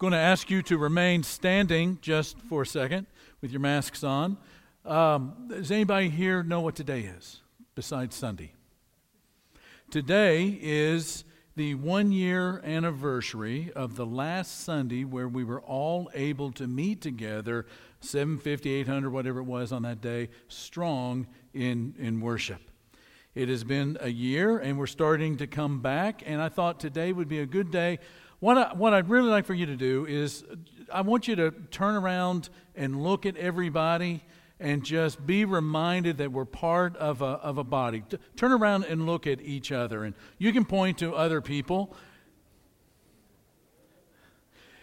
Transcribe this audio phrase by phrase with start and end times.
[0.00, 3.06] going to ask you to remain standing just for a second
[3.42, 4.38] with your masks on.
[4.86, 7.42] Um, does anybody here know what today is
[7.74, 8.54] besides Sunday?
[9.90, 11.24] Today is
[11.54, 17.02] the one year anniversary of the last Sunday where we were all able to meet
[17.02, 17.66] together,
[18.00, 22.62] 750, 800, whatever it was on that day, strong in, in worship.
[23.34, 27.12] It has been a year and we're starting to come back, and I thought today
[27.12, 27.98] would be a good day
[28.40, 30.56] what, I, what I'd really like for you to do is, uh,
[30.92, 34.24] I want you to turn around and look at everybody
[34.58, 38.02] and just be reminded that we're part of a, of a body.
[38.08, 40.04] T- turn around and look at each other.
[40.04, 41.94] And you can point to other people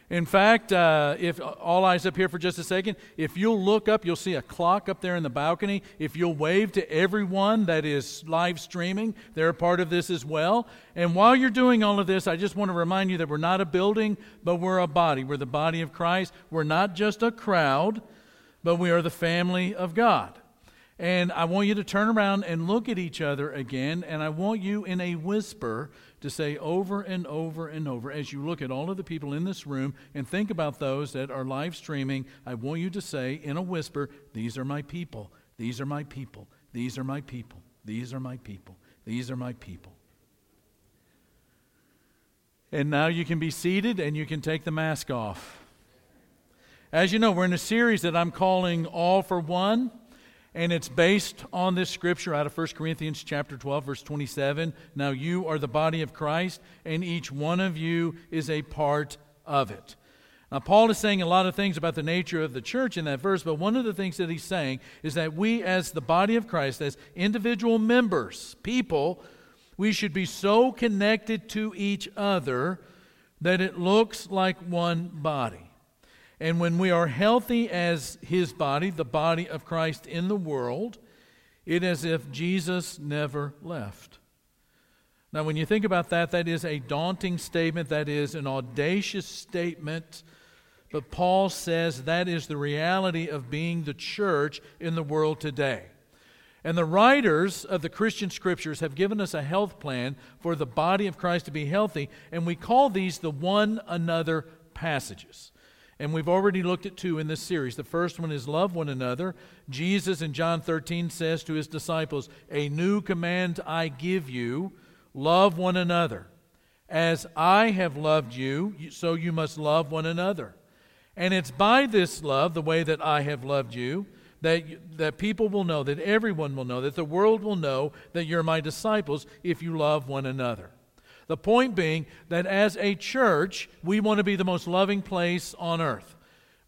[0.10, 3.90] in fact, uh, if all eyes up here for just a second, if you'll look
[3.90, 5.84] up, you'll see a clock up there in the balcony.
[6.00, 10.24] If you'll wave to everyone that is live streaming, they're a part of this as
[10.24, 10.66] well.
[10.96, 13.36] And while you're doing all of this, I just want to remind you that we're
[13.36, 15.26] not a building, but we're a body.
[15.26, 16.34] We're the body of Christ.
[16.50, 18.02] We're not just a crowd,
[18.64, 20.40] but we are the family of God.
[21.00, 24.30] And I want you to turn around and look at each other again, and I
[24.30, 28.62] want you in a whisper to say over and over and over as you look
[28.62, 31.76] at all of the people in this room and think about those that are live
[31.76, 32.26] streaming.
[32.46, 35.32] I want you to say in a whisper, These are my people.
[35.58, 36.48] These are my people.
[36.74, 37.62] These are my people.
[37.86, 38.76] These are my people.
[39.06, 39.94] These are my people.
[42.72, 45.64] And now you can be seated and you can take the mask off.
[46.92, 49.92] As you know, we're in a series that I'm calling All for One
[50.58, 54.74] and it's based on this scripture out of 1 Corinthians chapter 12 verse 27.
[54.96, 59.18] Now you are the body of Christ and each one of you is a part
[59.46, 59.96] of it.
[60.52, 63.06] Now Paul is saying a lot of things about the nature of the church in
[63.06, 66.02] that verse, but one of the things that he's saying is that we as the
[66.02, 69.24] body of Christ as individual members, people,
[69.78, 72.80] we should be so connected to each other
[73.42, 75.67] that it looks like one body.
[76.40, 81.00] And when we are healthy as his body, the body of Christ in the world,
[81.66, 84.20] it is as if Jesus never left.
[85.34, 87.90] Now, when you think about that, that is a daunting statement.
[87.90, 90.24] That is an audacious statement.
[90.92, 95.88] But Paul says that is the reality of being the church in the world today.
[96.64, 100.66] And the writers of the Christian scriptures have given us a health plan for the
[100.66, 105.52] body of Christ to be healthy, and we call these the one another passages.
[106.00, 107.76] And we've already looked at two in this series.
[107.76, 109.36] The first one is love one another.
[109.70, 114.74] Jesus in John 13 says to his disciples, A new command I give you
[115.14, 116.28] love one another.
[116.88, 120.56] As I have loved you, so you must love one another.
[121.16, 124.06] And it's by this love, the way that I have loved you,
[124.42, 124.64] that,
[124.98, 128.44] that people will know, that everyone will know, that the world will know that you're
[128.44, 130.70] my disciples if you love one another.
[131.28, 135.54] The point being that as a church, we want to be the most loving place
[135.60, 136.16] on earth.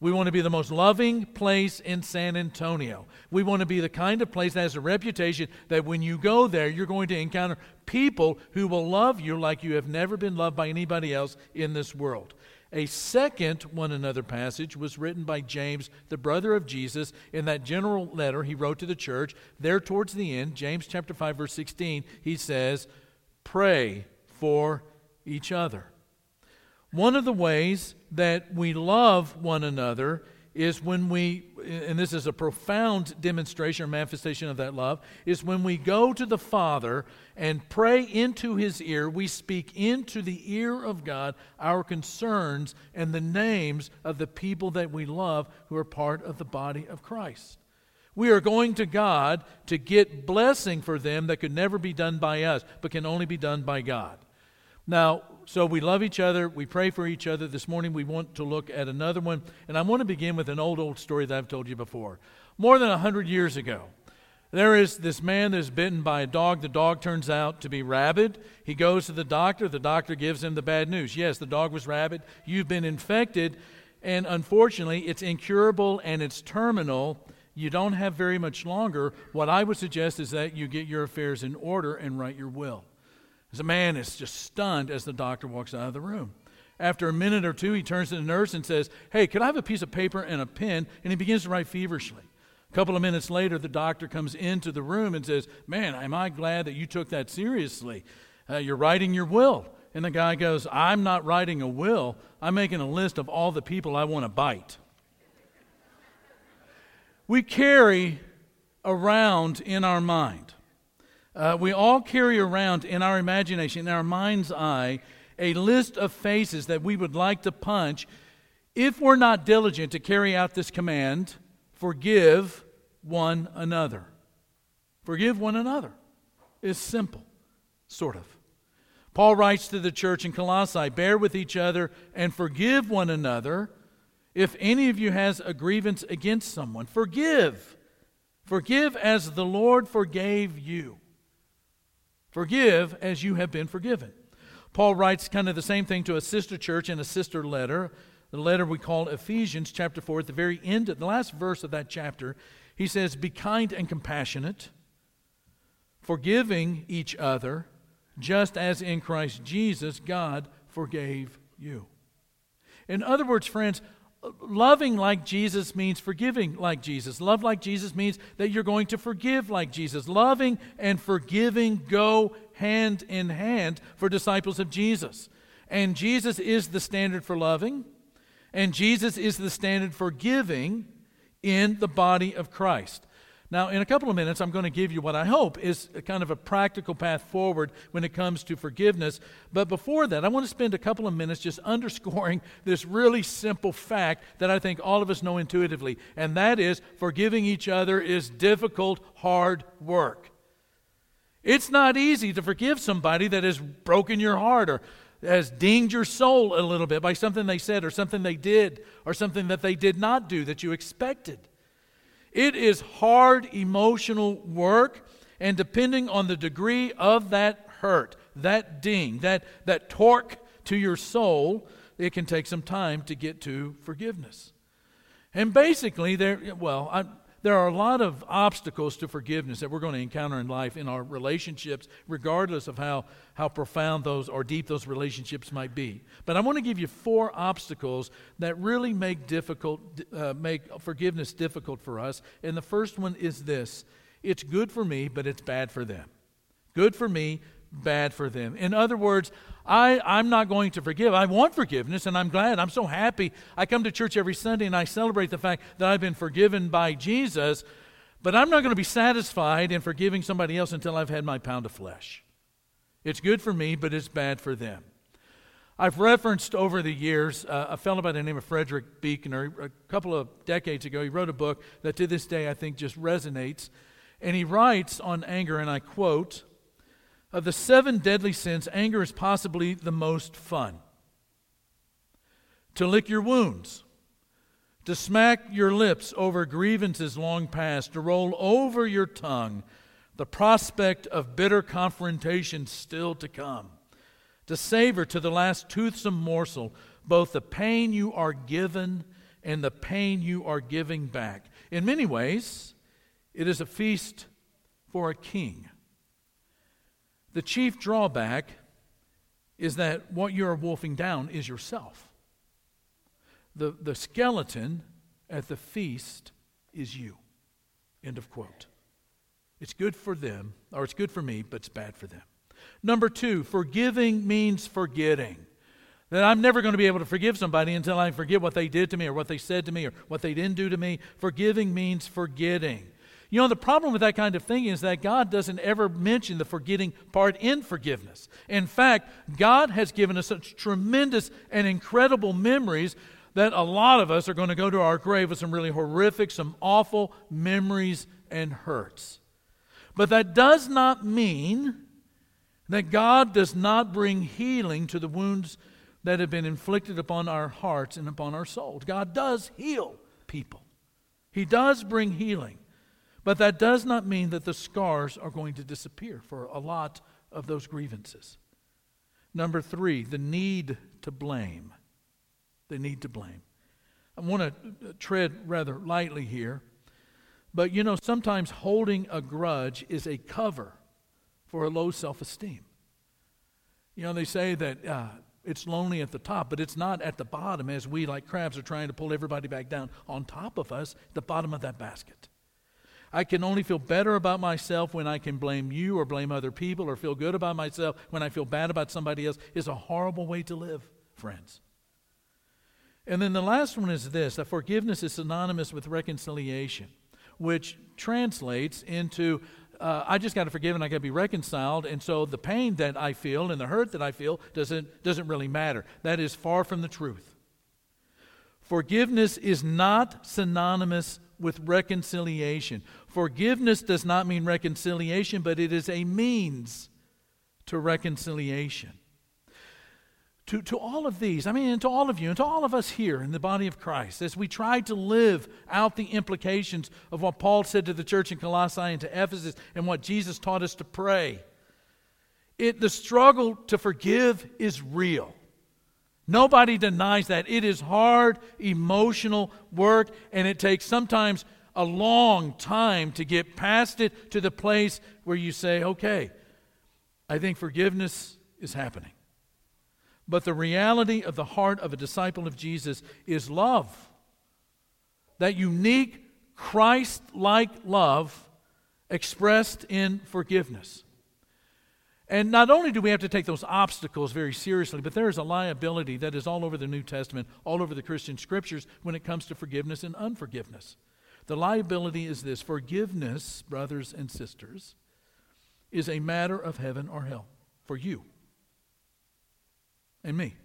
[0.01, 3.05] We want to be the most loving place in San Antonio.
[3.31, 6.17] We want to be the kind of place that has a reputation that when you
[6.17, 10.15] go there, you're going to encounter people who will love you like you have never
[10.15, 12.33] been loved by anybody else in this world.
[12.71, 17.63] A second one another passage was written by James, the brother of Jesus, in that
[17.63, 19.35] general letter he wrote to the church.
[19.59, 22.87] There, towards the end, James chapter 5, verse 16, he says,
[23.43, 24.05] Pray
[24.39, 24.83] for
[25.25, 25.85] each other.
[26.91, 30.23] One of the ways that we love one another
[30.55, 35.43] is when we, and this is a profound demonstration or manifestation of that love, is
[35.43, 37.05] when we go to the Father
[37.37, 43.13] and pray into His ear, we speak into the ear of God our concerns and
[43.13, 47.03] the names of the people that we love who are part of the body of
[47.03, 47.59] Christ.
[48.15, 52.17] We are going to God to get blessing for them that could never be done
[52.17, 54.17] by us, but can only be done by God.
[54.89, 56.49] Now, so we love each other.
[56.49, 57.47] We pray for each other.
[57.47, 59.43] This morning we want to look at another one.
[59.67, 62.17] And I want to begin with an old, old story that I've told you before.
[62.57, 63.83] More than a 100 years ago,
[64.49, 66.61] there is this man that's bitten by a dog.
[66.61, 68.39] The dog turns out to be rabid.
[68.63, 69.67] He goes to the doctor.
[69.67, 71.15] The doctor gives him the bad news.
[71.15, 72.23] Yes, the dog was rabid.
[72.43, 73.57] You've been infected.
[74.01, 77.27] And unfortunately, it's incurable and it's terminal.
[77.53, 79.13] You don't have very much longer.
[79.33, 82.47] What I would suggest is that you get your affairs in order and write your
[82.47, 82.85] will.
[83.51, 86.33] The man is just stunned as the doctor walks out of the room.
[86.79, 89.47] After a minute or two, he turns to the nurse and says, Hey, could I
[89.47, 90.87] have a piece of paper and a pen?
[91.03, 92.23] And he begins to write feverishly.
[92.69, 96.13] A couple of minutes later, the doctor comes into the room and says, Man, am
[96.13, 98.05] I glad that you took that seriously?
[98.49, 99.65] Uh, you're writing your will.
[99.93, 102.15] And the guy goes, I'm not writing a will.
[102.41, 104.77] I'm making a list of all the people I want to bite.
[107.27, 108.19] we carry
[108.85, 110.53] around in our mind
[111.39, 114.99] uh, we all carry around in our imagination, in our mind's eye,
[115.39, 118.05] a list of faces that we would like to punch
[118.75, 121.35] if we're not diligent to carry out this command,
[121.73, 122.65] forgive
[123.01, 124.05] one another.
[125.03, 125.93] Forgive one another
[126.61, 127.23] is simple,
[127.87, 128.25] sort of.
[129.13, 133.69] Paul writes to the church in Colossae Bear with each other and forgive one another.
[134.35, 137.77] If any of you has a grievance against someone, forgive.
[138.45, 140.98] Forgive as the Lord forgave you.
[142.29, 144.11] Forgive as you have been forgiven.
[144.73, 147.91] Paul writes kind of the same thing to a sister church in a sister letter,
[148.31, 150.19] the letter we call Ephesians chapter 4.
[150.19, 152.35] At the very end, of the last verse of that chapter,
[152.75, 154.69] he says, Be kind and compassionate,
[156.01, 157.65] forgiving each other,
[158.19, 161.87] just as in Christ Jesus God forgave you.
[162.87, 163.81] In other words, friends,
[164.41, 167.21] loving like Jesus means forgiving like Jesus.
[167.21, 170.07] Love like Jesus means that you're going to forgive like Jesus.
[170.07, 175.29] Loving and forgiving go hand in hand for disciples of Jesus.
[175.69, 177.85] And Jesus is the standard for loving,
[178.53, 180.87] and Jesus is the standard for giving
[181.43, 183.05] in the body of Christ.
[183.51, 185.89] Now, in a couple of minutes, I'm going to give you what I hope is
[186.05, 189.19] kind of a practical path forward when it comes to forgiveness.
[189.51, 193.23] But before that, I want to spend a couple of minutes just underscoring this really
[193.23, 197.67] simple fact that I think all of us know intuitively, and that is forgiving each
[197.67, 200.29] other is difficult, hard work.
[201.41, 204.81] It's not easy to forgive somebody that has broken your heart or
[205.23, 208.85] has dinged your soul a little bit by something they said or something they did
[209.05, 211.39] or something that they did not do that you expected.
[212.31, 215.05] It is hard emotional work,
[215.39, 220.95] and depending on the degree of that hurt, that ding, that, that torque to your
[220.95, 221.67] soul,
[221.97, 224.53] it can take some time to get to forgiveness.
[225.33, 227.05] And basically, there, well, I,
[227.41, 230.77] there are a lot of obstacles to forgiveness that we're going to encounter in life
[230.77, 236.01] in our relationships, regardless of how, how profound those or deep those relationships might be.
[236.25, 241.33] But I want to give you four obstacles that really make difficult uh, make forgiveness
[241.33, 242.21] difficult for us.
[242.43, 243.85] And the first one is this:
[244.23, 246.09] it's good for me, but it's bad for them.
[246.73, 247.41] Good for me,
[247.71, 248.55] bad for them.
[248.55, 249.31] In other words,
[249.65, 251.13] I, I'm not going to forgive.
[251.13, 252.59] I want forgiveness, and I'm glad.
[252.59, 253.31] I'm so happy.
[253.55, 256.69] I come to church every Sunday and I celebrate the fact that I've been forgiven
[256.69, 257.63] by Jesus,
[258.21, 261.37] but I'm not going to be satisfied in forgiving somebody else until I've had my
[261.37, 262.23] pound of flesh.
[263.03, 264.83] It's good for me, but it's bad for them.
[265.77, 269.53] I've referenced over the years uh, a fellow by the name of Frederick Buechner.
[269.61, 272.75] A couple of decades ago, he wrote a book that to this day I think
[272.75, 273.69] just resonates.
[274.19, 276.43] And he writes on anger, and I quote,
[277.31, 280.79] of the seven deadly sins, anger is possibly the most fun.
[282.75, 283.83] To lick your wounds,
[284.85, 289.63] to smack your lips over grievances long past, to roll over your tongue
[290.15, 293.69] the prospect of bitter confrontation still to come,
[294.47, 296.73] to savor to the last toothsome morsel
[297.05, 299.03] both the pain you are given
[299.43, 301.45] and the pain you are giving back.
[301.71, 302.73] In many ways,
[303.33, 304.25] it is a feast
[304.91, 305.69] for a king.
[307.39, 308.51] The chief drawback
[309.57, 312.09] is that what you're wolfing down is yourself.
[313.55, 314.83] The, the skeleton
[315.29, 316.33] at the feast
[316.73, 317.15] is you.
[318.03, 318.65] End of quote.
[319.61, 322.23] It's good for them, or it's good for me, but it's bad for them.
[322.83, 325.37] Number two, forgiving means forgetting.
[326.09, 328.67] That I'm never going to be able to forgive somebody until I forget what they
[328.67, 330.75] did to me or what they said to me or what they didn't do to
[330.75, 330.99] me.
[331.19, 332.85] Forgiving means forgetting.
[333.29, 336.39] You know, the problem with that kind of thing is that God doesn't ever mention
[336.39, 338.27] the forgetting part in forgiveness.
[338.47, 342.95] In fact, God has given us such tremendous and incredible memories
[343.35, 345.69] that a lot of us are going to go to our grave with some really
[345.69, 349.19] horrific, some awful memories and hurts.
[349.95, 351.85] But that does not mean
[352.69, 355.57] that God does not bring healing to the wounds
[356.03, 358.83] that have been inflicted upon our hearts and upon our souls.
[358.85, 359.95] God does heal
[360.25, 360.63] people,
[361.31, 362.58] He does bring healing.
[363.29, 366.99] But that does not mean that the scars are going to disappear for a lot
[367.31, 368.39] of those grievances.
[369.35, 371.75] Number three, the need to blame.
[372.69, 373.43] The need to blame.
[374.17, 374.41] I want
[374.81, 376.63] to tread rather lightly here,
[377.53, 380.73] but you know, sometimes holding a grudge is a cover
[381.45, 382.65] for a low self esteem.
[383.93, 385.09] You know, they say that uh,
[385.45, 388.57] it's lonely at the top, but it's not at the bottom as we, like crabs,
[388.57, 391.77] are trying to pull everybody back down on top of us, the bottom of that
[391.77, 392.28] basket.
[393.11, 396.51] I can only feel better about myself when I can blame you or blame other
[396.51, 399.75] people or feel good about myself when I feel bad about somebody else is a
[399.75, 401.61] horrible way to live, friends.
[403.07, 406.87] And then the last one is this that forgiveness is synonymous with reconciliation,
[407.37, 409.41] which translates into
[409.79, 411.85] uh, I just got to forgive and I got to be reconciled.
[411.85, 415.27] And so the pain that I feel and the hurt that I feel doesn't, doesn't
[415.27, 415.85] really matter.
[416.03, 417.35] That is far from the truth.
[418.61, 422.83] Forgiveness is not synonymous with reconciliation.
[423.07, 426.89] Forgiveness does not mean reconciliation, but it is a means
[427.65, 428.93] to reconciliation.
[430.47, 432.65] To, to all of these, I mean, and to all of you, and to all
[432.65, 436.05] of us here in the body of Christ, as we try to live out the
[436.05, 440.01] implications of what Paul said to the church in Colossae and to Ephesus and what
[440.01, 441.43] Jesus taught us to pray,
[442.57, 445.35] it, the struggle to forgive is real.
[446.29, 447.49] Nobody denies that.
[447.49, 451.43] It is hard, emotional work, and it takes sometimes
[451.75, 456.29] a long time to get past it to the place where you say, okay,
[457.27, 459.11] I think forgiveness is happening.
[460.27, 464.11] But the reality of the heart of a disciple of Jesus is love.
[465.39, 466.23] That unique
[466.55, 468.47] Christ like love
[469.09, 471.03] expressed in forgiveness.
[472.29, 475.39] And not only do we have to take those obstacles very seriously, but there is
[475.39, 479.15] a liability that is all over the New Testament, all over the Christian scriptures when
[479.15, 480.95] it comes to forgiveness and unforgiveness.
[481.47, 484.93] The liability is this forgiveness, brothers and sisters,
[485.91, 487.47] is a matter of heaven or hell
[487.87, 488.23] for you
[490.23, 490.55] and me.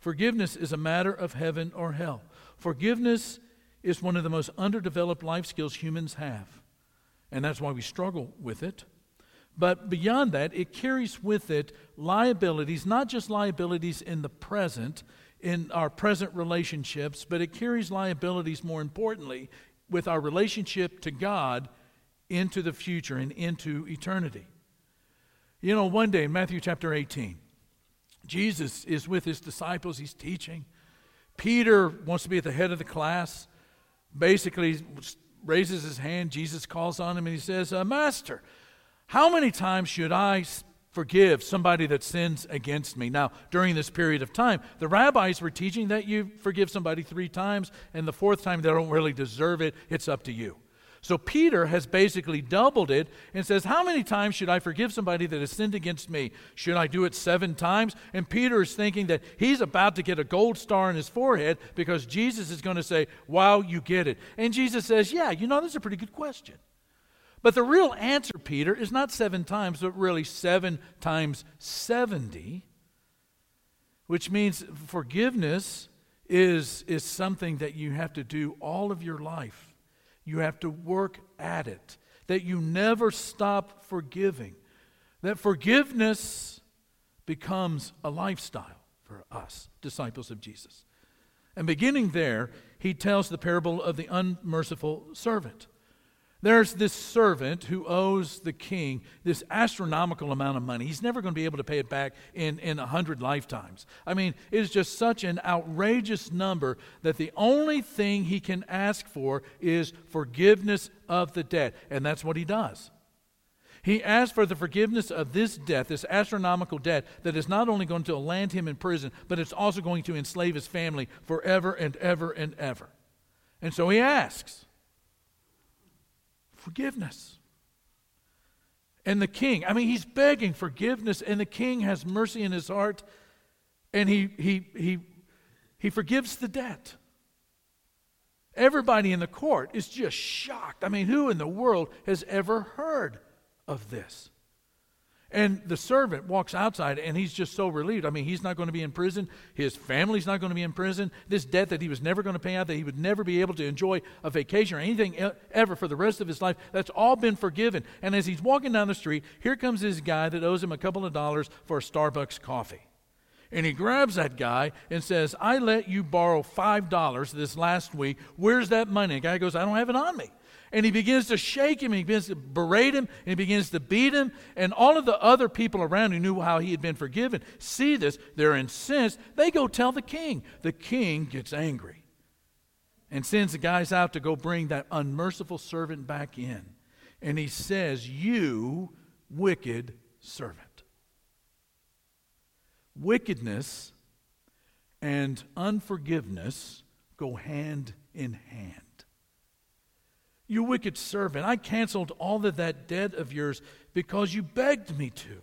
[0.00, 2.22] Forgiveness is a matter of heaven or hell.
[2.56, 3.38] Forgiveness
[3.84, 6.60] is one of the most underdeveloped life skills humans have,
[7.30, 8.84] and that's why we struggle with it.
[9.58, 15.02] But beyond that, it carries with it liabilities, not just liabilities in the present,
[15.40, 19.50] in our present relationships, but it carries liabilities, more importantly,
[19.90, 21.68] with our relationship to God
[22.30, 24.46] into the future and into eternity.
[25.60, 27.36] You know, one day in Matthew chapter 18,
[28.26, 30.66] Jesus is with his disciples, he's teaching.
[31.36, 33.48] Peter wants to be at the head of the class,
[34.16, 34.84] basically
[35.44, 36.30] raises his hand.
[36.30, 38.42] Jesus calls on him and he says, uh, Master,
[39.08, 40.44] how many times should I
[40.90, 43.08] forgive somebody that sins against me?
[43.08, 47.30] Now, during this period of time, the rabbis were teaching that you forgive somebody three
[47.30, 49.74] times, and the fourth time they don't really deserve it.
[49.88, 50.56] It's up to you.
[51.00, 55.24] So Peter has basically doubled it and says, How many times should I forgive somebody
[55.24, 56.32] that has sinned against me?
[56.54, 57.96] Should I do it seven times?
[58.12, 61.56] And Peter is thinking that he's about to get a gold star on his forehead
[61.74, 64.18] because Jesus is going to say, Wow, you get it.
[64.36, 66.56] And Jesus says, Yeah, you know, that's a pretty good question.
[67.42, 72.64] But the real answer, Peter, is not seven times, but really seven times 70,
[74.06, 75.88] which means forgiveness
[76.28, 79.74] is, is something that you have to do all of your life.
[80.24, 84.56] You have to work at it, that you never stop forgiving,
[85.22, 86.60] that forgiveness
[87.24, 90.84] becomes a lifestyle for us, disciples of Jesus.
[91.56, 95.66] And beginning there, he tells the parable of the unmerciful servant.
[96.40, 100.86] There's this servant who owes the king this astronomical amount of money.
[100.86, 103.86] He's never going to be able to pay it back in, in a hundred lifetimes.
[104.06, 108.64] I mean, it is just such an outrageous number that the only thing he can
[108.68, 111.74] ask for is forgiveness of the debt.
[111.90, 112.92] And that's what he does.
[113.82, 117.86] He asks for the forgiveness of this debt, this astronomical debt that is not only
[117.86, 121.72] going to land him in prison, but it's also going to enslave his family forever
[121.72, 122.90] and ever and ever.
[123.60, 124.66] And so he asks
[126.58, 127.38] forgiveness.
[129.06, 132.68] And the king, I mean, he's begging forgiveness, and the king has mercy in his
[132.68, 133.02] heart,
[133.92, 134.98] and he, he, he,
[135.78, 136.94] he forgives the debt.
[138.54, 140.84] Everybody in the court is just shocked.
[140.84, 143.18] I mean, who in the world has ever heard
[143.66, 144.30] of this?
[145.30, 148.06] And the servant walks outside and he's just so relieved.
[148.06, 149.28] I mean, he's not going to be in prison.
[149.52, 151.10] His family's not going to be in prison.
[151.28, 153.42] This debt that he was never going to pay out, that he would never be
[153.42, 155.14] able to enjoy a vacation or anything
[155.52, 157.84] ever for the rest of his life, that's all been forgiven.
[158.00, 160.78] And as he's walking down the street, here comes this guy that owes him a
[160.78, 162.80] couple of dollars for a Starbucks coffee.
[163.52, 168.16] And he grabs that guy and says, I let you borrow $5 this last week.
[168.36, 169.16] Where's that money?
[169.16, 170.30] The guy goes, I don't have it on me.
[170.72, 173.80] And he begins to shake him, he begins to berate him, and he begins to
[173.80, 174.32] beat him.
[174.56, 177.96] And all of the other people around who knew how he had been forgiven see
[177.96, 178.18] this.
[178.36, 179.18] They're incensed.
[179.36, 180.42] They go tell the king.
[180.62, 182.04] The king gets angry
[183.10, 186.64] and sends the guys out to go bring that unmerciful servant back in.
[187.22, 188.90] And he says, You
[189.30, 190.82] wicked servant.
[192.94, 193.92] Wickedness
[195.00, 196.82] and unforgiveness
[197.16, 198.87] go hand in hand.
[200.48, 203.62] You wicked servant, I canceled all of that debt of yours
[203.94, 205.42] because you begged me to.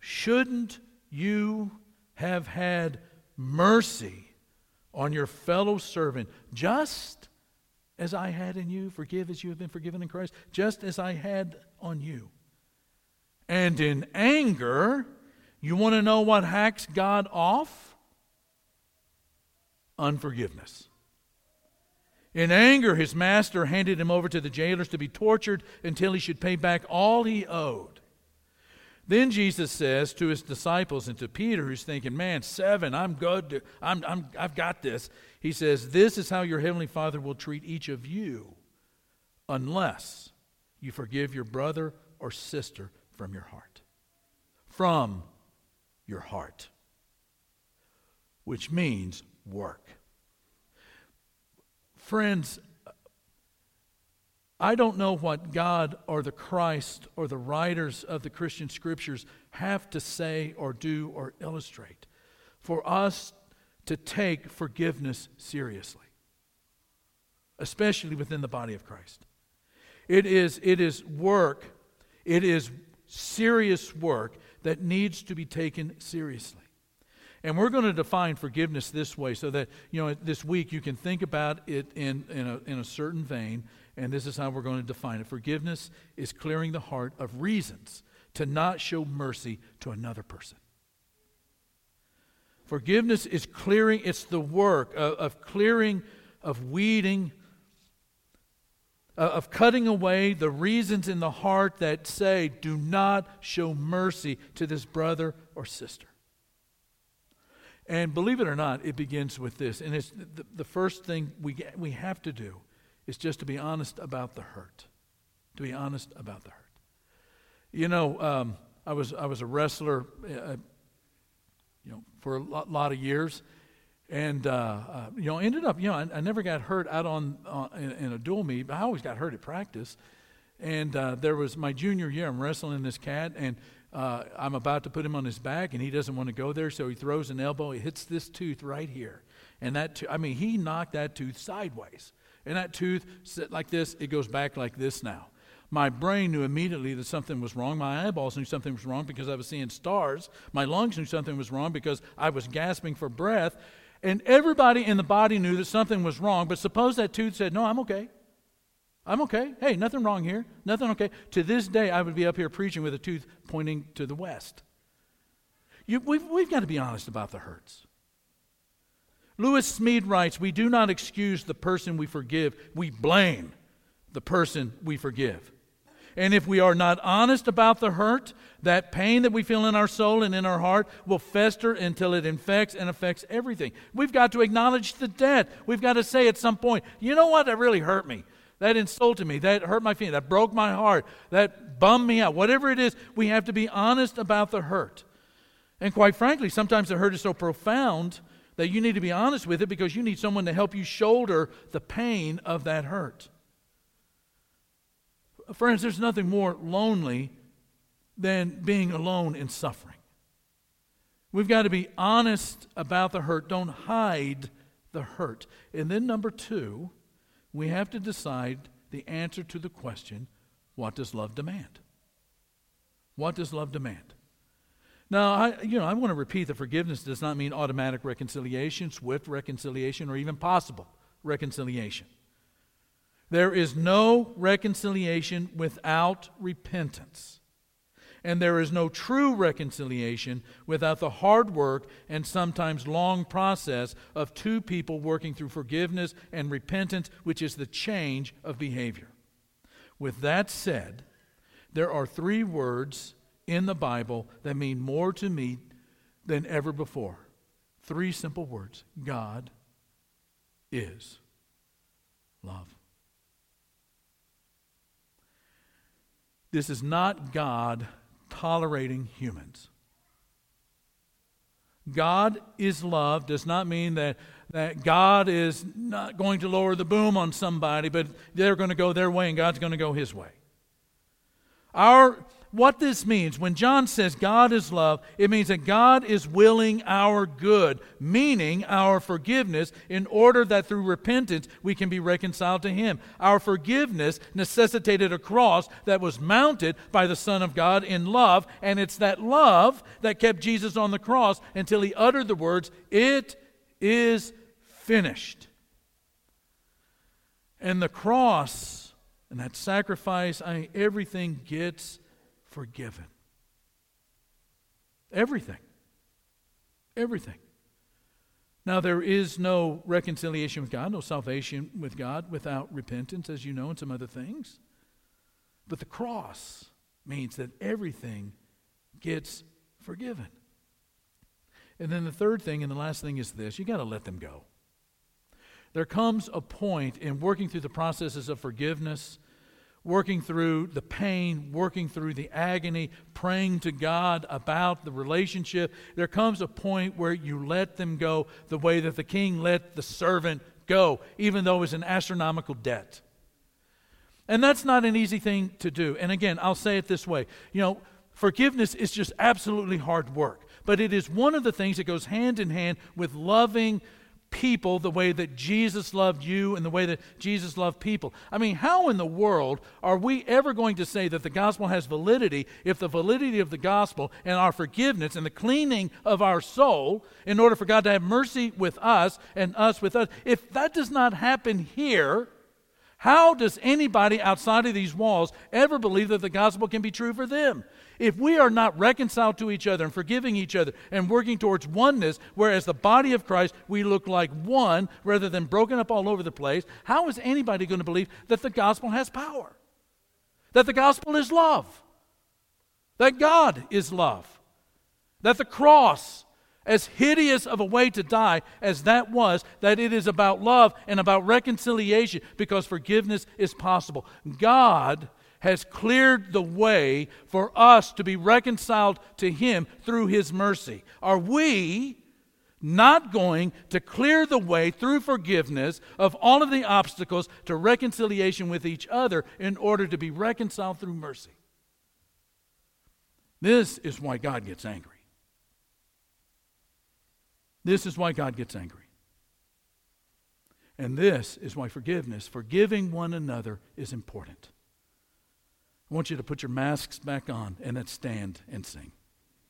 [0.00, 1.70] Shouldn't you
[2.14, 2.98] have had
[3.36, 4.28] mercy
[4.92, 7.28] on your fellow servant, just
[7.98, 8.90] as I had in you?
[8.90, 12.28] Forgive as you have been forgiven in Christ, just as I had on you.
[13.48, 15.06] And in anger,
[15.60, 17.92] you want to know what hacks God off?
[20.02, 20.88] unforgiveness.
[22.34, 26.20] In anger, his master handed him over to the jailers to be tortured until he
[26.20, 28.00] should pay back all he owed.
[29.06, 33.62] Then Jesus says to his disciples and to Peter, who's thinking, Man, seven, I'm good.
[33.82, 35.10] I'm, I'm, I've got this.
[35.40, 38.54] He says, This is how your heavenly Father will treat each of you
[39.48, 40.30] unless
[40.80, 43.82] you forgive your brother or sister from your heart.
[44.68, 45.24] From
[46.06, 46.68] your heart.
[48.44, 49.84] Which means work.
[52.02, 52.58] Friends,
[54.58, 59.24] I don't know what God or the Christ or the writers of the Christian scriptures
[59.50, 62.06] have to say or do or illustrate
[62.60, 63.32] for us
[63.86, 66.06] to take forgiveness seriously,
[67.60, 69.24] especially within the body of Christ.
[70.08, 71.64] It is, it is work,
[72.24, 72.70] it is
[73.06, 76.62] serious work that needs to be taken seriously.
[77.44, 80.80] And we're going to define forgiveness this way so that, you know, this week you
[80.80, 83.64] can think about it in, in, a, in a certain vein,
[83.96, 85.26] and this is how we're going to define it.
[85.26, 90.56] Forgiveness is clearing the heart of reasons to not show mercy to another person.
[92.64, 96.02] Forgiveness is clearing, it's the work of, of clearing,
[96.42, 97.32] of weeding,
[99.16, 104.66] of cutting away the reasons in the heart that say, do not show mercy to
[104.66, 106.06] this brother or sister.
[107.92, 109.82] And believe it or not, it begins with this.
[109.82, 112.56] And it's the, the first thing we, we have to do
[113.06, 114.86] is just to be honest about the hurt.
[115.58, 116.70] To be honest about the hurt.
[117.70, 118.56] You know, um,
[118.86, 120.56] I, was, I was a wrestler, uh,
[121.84, 123.42] you know, for a lot, lot of years.
[124.08, 127.04] And, uh, uh, you know, ended up, you know, I, I never got hurt out
[127.04, 127.36] on,
[127.76, 129.98] in, in, a dual meet, but I always got hurt at practice.
[130.58, 133.56] And uh, there was my junior year, I'm wrestling this cat, and
[133.92, 136.52] uh, I'm about to put him on his back, and he doesn't want to go
[136.52, 137.72] there, so he throws an elbow.
[137.72, 139.22] He hits this tooth right here.
[139.60, 142.12] And that, to- I mean, he knocked that tooth sideways.
[142.46, 143.06] And that tooth,
[143.50, 145.26] like this, it goes back like this now.
[145.70, 147.78] My brain knew immediately that something was wrong.
[147.78, 150.28] My eyeballs knew something was wrong because I was seeing stars.
[150.52, 153.56] My lungs knew something was wrong because I was gasping for breath.
[154.02, 156.46] And everybody in the body knew that something was wrong.
[156.46, 158.08] But suppose that tooth said, No, I'm okay.
[159.04, 159.54] I'm okay.
[159.60, 160.44] Hey, nothing wrong here.
[160.64, 161.10] Nothing okay.
[161.32, 164.14] To this day, I would be up here preaching with a tooth pointing to the
[164.14, 164.62] west.
[165.86, 167.86] You, we've, we've got to be honest about the hurts.
[169.38, 173.52] Lewis Smedes writes We do not excuse the person we forgive, we blame
[174.12, 175.50] the person we forgive.
[176.14, 179.74] And if we are not honest about the hurt, that pain that we feel in
[179.74, 183.72] our soul and in our heart will fester until it infects and affects everything.
[183.94, 185.50] We've got to acknowledge the debt.
[185.66, 187.46] We've got to say at some point, you know what?
[187.46, 188.24] That really hurt me.
[188.62, 189.40] That insulted me.
[189.40, 190.12] That hurt my feelings.
[190.12, 191.04] That broke my heart.
[191.30, 192.36] That bummed me out.
[192.36, 195.02] Whatever it is, we have to be honest about the hurt.
[195.80, 198.20] And quite frankly, sometimes the hurt is so profound
[198.54, 200.84] that you need to be honest with it because you need someone to help you
[200.84, 203.30] shoulder the pain of that hurt.
[205.54, 207.32] Friends, there's nothing more lonely
[208.16, 209.96] than being alone in suffering.
[211.32, 213.48] We've got to be honest about the hurt.
[213.48, 214.50] Don't hide
[214.92, 215.48] the hurt.
[215.74, 216.90] And then, number two,
[217.52, 220.26] we have to decide the answer to the question
[220.74, 221.80] what does love demand?
[223.16, 224.14] What does love demand?
[225.10, 228.90] Now, I, you know, I want to repeat that forgiveness does not mean automatic reconciliation,
[228.90, 230.86] swift reconciliation, or even possible
[231.22, 232.06] reconciliation.
[233.28, 237.40] There is no reconciliation without repentance.
[238.24, 244.32] And there is no true reconciliation without the hard work and sometimes long process of
[244.32, 249.08] two people working through forgiveness and repentance, which is the change of behavior.
[249.98, 251.04] With that said,
[251.72, 253.14] there are three words
[253.46, 255.58] in the Bible that mean more to me
[256.24, 257.18] than ever before.
[257.82, 259.50] Three simple words God
[260.70, 261.18] is
[262.42, 262.68] love.
[266.52, 267.88] This is not God
[268.32, 269.68] tolerating humans.
[271.90, 274.16] God is love does not mean that,
[274.50, 278.76] that God is not going to lower the boom on somebody, but they're going to
[278.76, 280.28] go their way and God's going to go his way.
[281.74, 286.28] Our what this means, when John says God is love, it means that God is
[286.28, 292.62] willing our good, meaning our forgiveness, in order that through repentance we can be reconciled
[292.62, 293.00] to Him.
[293.18, 298.46] Our forgiveness necessitated a cross that was mounted by the Son of God in love,
[298.60, 302.70] and it's that love that kept Jesus on the cross until He uttered the words,
[302.90, 303.34] It
[303.80, 304.34] is
[304.66, 305.48] finished.
[307.60, 308.92] And the cross
[309.30, 311.98] and that sacrifice, I everything gets
[312.52, 313.06] forgiven.
[315.12, 315.58] Everything.
[316.96, 317.38] Everything.
[318.64, 323.52] Now, there is no reconciliation with God, no salvation with God without repentance, as you
[323.52, 324.60] know, and some other things.
[325.66, 326.66] But the cross
[327.04, 328.32] means that everything
[329.00, 329.42] gets
[329.80, 330.28] forgiven.
[331.80, 334.04] And then the third thing and the last thing is this you got to let
[334.04, 334.44] them go.
[335.72, 339.18] There comes a point in working through the processes of forgiveness
[339.84, 346.06] working through the pain, working through the agony, praying to God about the relationship, there
[346.06, 349.82] comes a point where you let them go the way that the king let the
[349.82, 353.00] servant go, even though it was an astronomical debt.
[354.28, 355.96] And that's not an easy thing to do.
[355.98, 357.78] And again, I'll say it this way you know,
[358.12, 362.06] forgiveness is just absolutely hard work, but it is one of the things that goes
[362.06, 363.82] hand in hand with loving
[364.32, 368.12] people the way that Jesus loved you and the way that Jesus loved people.
[368.32, 371.68] I mean, how in the world are we ever going to say that the gospel
[371.68, 376.20] has validity if the validity of the gospel and our forgiveness and the cleaning of
[376.20, 380.08] our soul in order for God to have mercy with us and us with us,
[380.24, 382.28] if that does not happen here,
[383.02, 387.12] how does anybody outside of these walls ever believe that the gospel can be true
[387.12, 387.64] for them?
[388.02, 391.68] If we are not reconciled to each other and forgiving each other and working towards
[391.68, 396.08] oneness, whereas the body of Christ, we look like one rather than broken up all
[396.08, 399.54] over the place, how is anybody going to believe that the gospel has power?
[400.52, 401.80] That the gospel is love?
[402.98, 404.40] That God is love?
[405.20, 406.24] That the cross,
[406.66, 410.74] as hideous of a way to die as that was, that it is about love
[410.88, 414.04] and about reconciliation because forgiveness is possible.
[414.40, 415.08] God
[415.42, 420.84] has cleared the way for us to be reconciled to Him through His mercy.
[421.02, 421.98] Are we
[422.60, 428.48] not going to clear the way through forgiveness of all of the obstacles to reconciliation
[428.48, 431.32] with each other in order to be reconciled through mercy?
[433.40, 434.92] This is why God gets angry.
[437.64, 438.78] This is why God gets angry.
[440.78, 444.50] And this is why forgiveness, forgiving one another, is important.
[445.92, 448.92] I want you to put your masks back on and then stand and sing.